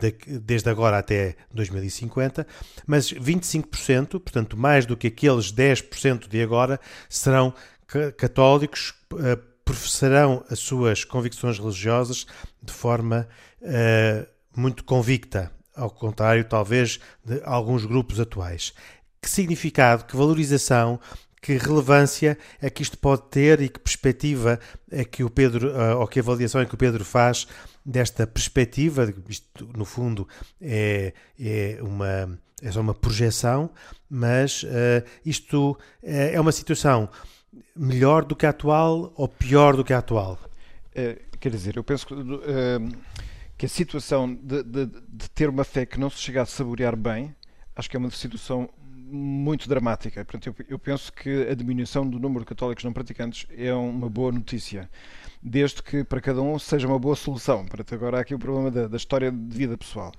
[0.00, 2.46] de, desde agora até 2050,
[2.86, 6.78] mas 25%, portanto mais do que aqueles 10% de agora,
[7.08, 7.54] serão
[8.16, 12.26] católicos, uh, professarão as suas convicções religiosas
[12.62, 13.26] de forma
[14.54, 18.74] muito convicta, ao contrário, talvez, de alguns grupos atuais.
[19.20, 21.00] Que significado, que valorização
[21.44, 24.58] que relevância é que isto pode ter e que perspectiva
[24.90, 27.46] é que o Pedro, eh, ou que avaliação é que o Pedro faz
[27.84, 30.26] desta perspectiva, isto no fundo
[30.58, 33.68] é, é uma é só uma projeção,
[34.08, 37.10] mas uh, isto é, é uma situação
[37.76, 40.38] melhor do que a atual ou pior do que a atual?
[40.94, 42.98] É, quer dizer, eu penso que, uh,
[43.58, 46.96] que a situação de, de, de, ter uma fé que não se chega a saborear
[46.96, 47.36] bem,
[47.76, 48.70] acho que é uma situação
[49.14, 50.24] muito dramática.
[50.24, 54.08] Portanto, eu, eu, penso que a diminuição do número de católicos não praticantes é uma
[54.08, 54.90] boa notícia,
[55.44, 57.66] desde que para cada um seja uma boa solução.
[57.66, 60.12] Portanto, agora há aqui o problema da, da história de vida pessoal.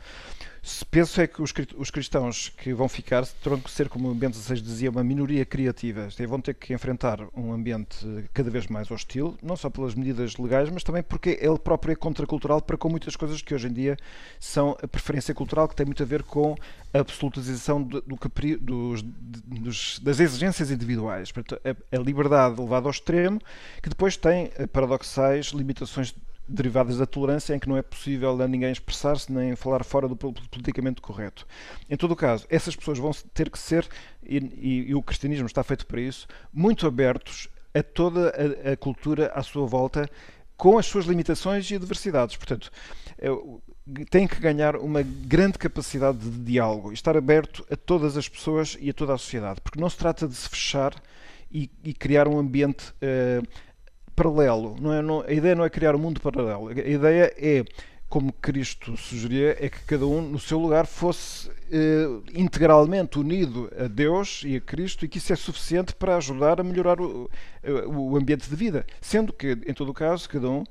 [0.66, 4.36] Se penso é que os, os, cristãos que vão ficar terão que ser, como Bento
[4.36, 6.08] XVI dizia, uma minoria criativa.
[6.18, 8.04] É, vão ter que enfrentar um ambiente
[8.34, 11.92] cada vez mais hostil, não só pelas medidas legais, mas também porque é ele próprio
[11.92, 13.96] é contracultural para com muitas coisas que hoje em dia
[14.40, 16.56] são a preferência cultural, que tem muito a ver com
[16.92, 18.18] a absolutização do, do
[18.60, 21.32] dos, dos, das exigências individuais.
[21.32, 23.40] Portanto, a, a liberdade levada ao extremo,
[23.84, 25.15] que depois tem, eh, paradoxalmente,
[25.54, 26.14] limitações
[26.48, 30.16] derivadas da tolerância em que não é possível a ninguém expressar-se nem falar fora do
[30.16, 31.48] politicamente correto.
[31.90, 33.88] Em todo o caso, essas pessoas vão ter que ser,
[34.24, 38.78] e, e, e o cristianismo está feito para isso, muito abertos a toda a, a,
[38.78, 40.10] cultura à sua volta,
[40.56, 42.38] com as suas limitações e adversidades.
[42.38, 42.72] Portanto,
[43.18, 43.28] é
[44.10, 48.76] tem que ganhar uma grande capacidade de diálogo e estar aberto a todas as pessoas
[48.80, 50.96] e a toda a sociedade, porque não se trata de se fechar
[51.52, 53.48] e, e criar um ambiente uh,
[54.16, 54.76] paralelo.
[54.80, 56.70] Não é, não, a ideia não é criar um mundo paralelo.
[56.70, 57.64] A ideia é,
[58.08, 63.88] como Cristo sugeria, é que cada um no seu lugar fosse eh, integralmente unido a
[63.88, 67.30] Deus e a Cristo e que isso é suficiente para ajudar a melhorar o,
[67.88, 68.86] o ambiente de vida.
[69.02, 70.64] Sendo que, em todo o caso, cada um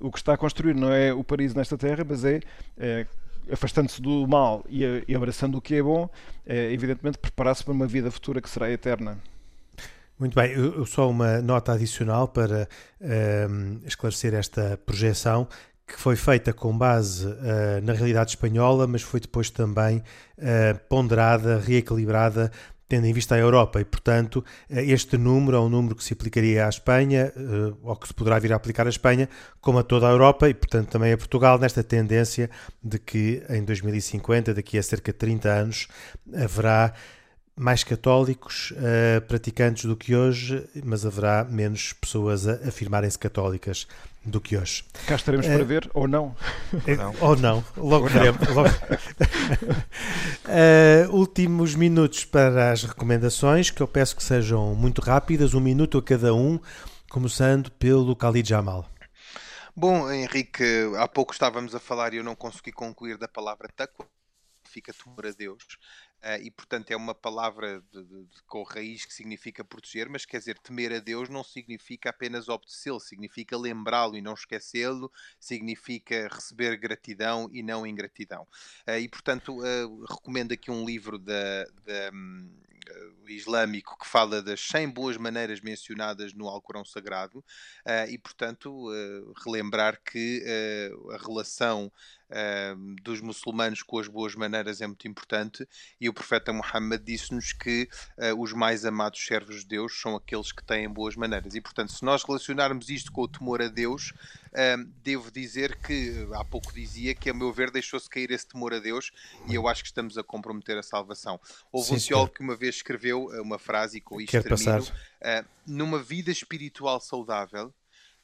[0.00, 2.40] o que está a construir não é o paraíso nesta terra, mas é,
[2.78, 3.06] é
[3.50, 6.08] afastando-se do mal e, e, abraçando o que é bom,
[6.46, 9.18] é, evidentemente preparar-se para uma vida futura que será eterna.
[10.22, 12.68] Muito bem, eu, só uma nota adicional para
[13.00, 15.48] um, esclarecer esta projeção
[15.84, 21.58] que foi feita com base uh, na realidade espanhola, mas foi depois também uh, ponderada,
[21.58, 22.52] reequilibrada
[22.88, 23.80] tendo em vista a Europa.
[23.80, 27.32] E, portanto, este número é um número que se aplicaria à Espanha,
[27.82, 29.30] ou que se poderá vir a aplicar à Espanha,
[29.62, 32.50] como a toda a Europa e, portanto, também a Portugal, nesta tendência
[32.84, 35.88] de que em 2050, daqui a cerca de 30 anos,
[36.34, 36.92] haverá
[37.56, 43.86] mais católicos uh, praticantes do que hoje, mas haverá menos pessoas a afirmarem-se católicas
[44.24, 44.84] do que hoje.
[45.06, 46.34] Cá estaremos uh, para ver, ou não.
[46.96, 47.14] não.
[47.20, 48.48] Ou não, logo veremos.
[48.48, 48.68] Logo...
[50.48, 55.98] uh, últimos minutos para as recomendações, que eu peço que sejam muito rápidas, um minuto
[55.98, 56.58] a cada um,
[57.10, 58.88] começando pelo Khalid Jamal.
[59.74, 60.64] Bom, Henrique,
[60.96, 64.06] há pouco estávamos a falar e eu não consegui concluir da palavra taqwa,
[64.64, 65.64] fica temor a Deus.
[66.22, 70.24] Uh, e portanto é uma palavra de, de, de, com raiz que significa proteger, mas
[70.24, 75.10] quer dizer, temer a Deus não significa apenas obedecê-lo, significa lembrá-lo e não esquecê-lo,
[75.40, 78.46] significa receber gratidão e não ingratidão.
[78.88, 82.48] Uh, e portanto uh, recomendo aqui um livro da, da um,
[83.28, 87.44] islâmico que fala das 100 boas maneiras mencionadas no Alcorão Sagrado
[88.08, 88.88] e portanto
[89.44, 90.44] relembrar que
[91.10, 91.90] a relação
[92.32, 95.68] uh, dos muçulmanos com as boas maneiras é muito importante
[96.00, 100.50] e o profeta Muhammad disse-nos que uh, os mais amados servos de Deus são aqueles
[100.50, 101.54] que têm boas maneiras.
[101.54, 104.12] E portanto se nós relacionarmos isto com o temor a Deus
[105.02, 108.78] devo dizer que há pouco dizia que a meu ver deixou-se cair esse temor a
[108.78, 109.10] Deus
[109.48, 111.40] e eu acho que estamos a comprometer a salvação
[111.70, 114.84] houve Sim, um teólogo que uma vez escreveu uma frase e com isto Quero termino
[115.66, 117.72] numa vida espiritual saudável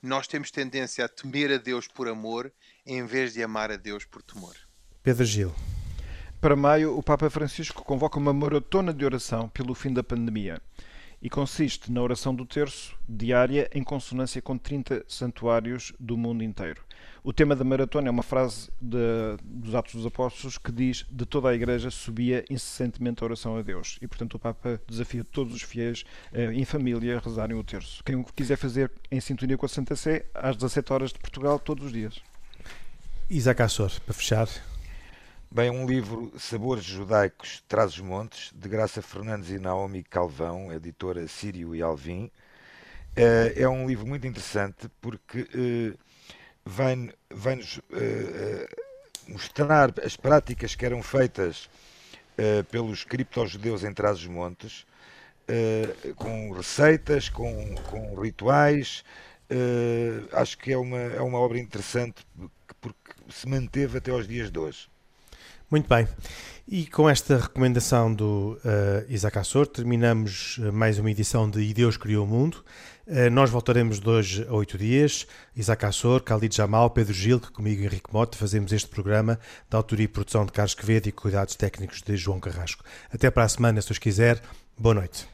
[0.03, 2.53] nós temos tendência a temer a Deus por amor
[2.87, 4.55] em vez de amar a Deus por temor.
[5.03, 5.53] Pedro Gil.
[6.41, 10.61] Para maio, o Papa Francisco convoca uma maratona de oração pelo fim da pandemia
[11.21, 16.83] e consiste na oração do terço diária em consonância com 30 santuários do mundo inteiro.
[17.23, 18.99] O tema da maratona é uma frase de,
[19.43, 23.63] dos Atos dos Apóstolos que diz de toda a Igreja subia incessantemente a oração a
[23.63, 23.99] Deus.
[24.01, 28.03] E, portanto, o Papa desafia todos os fiéis eh, em família a rezarem o terço.
[28.05, 31.59] Quem o quiser fazer em sintonia com a Santa Sé, às 17 horas de Portugal,
[31.59, 32.23] todos os dias.
[33.29, 34.49] Isaac Assor, para fechar.
[35.51, 41.27] Bem, um livro Sabores Judaicos Traz os Montes, de Graça Fernandes e Naomi Calvão, editora
[41.27, 42.31] Sírio e Alvim.
[43.17, 45.97] Eh, é um livro muito interessante porque eh,
[46.67, 47.59] vai-nos vai
[47.93, 48.69] eh,
[49.27, 51.71] mostrar as práticas que eram feitas
[52.71, 54.87] pelos criptojudeus em Trás-os-Montes,
[56.17, 59.03] com receitas, com, com rituais.
[60.33, 62.25] acho que é uma, é uma obra interessante
[62.81, 64.89] porque se manteve até aos dias de hoje.
[65.71, 66.09] Muito bem.
[66.67, 71.73] E com esta recomendação do uh, Isaac Assor, terminamos eh, mais uma edição de E
[71.73, 72.63] Deus Criou o Mundo.
[73.07, 75.27] Uh, nós voltaremos de hoje a oito dias.
[75.57, 79.41] Isaac Assor, Khalid Jamal, Pedro Gil, que comigo Henrique Mote fazemos este programa
[79.71, 82.85] da autoria e produção de Carlos Quevedo e cuidados técnicos de João Carrasco.
[83.11, 84.43] Até para a semana, se os quiser.
[84.77, 85.27] Boa noite.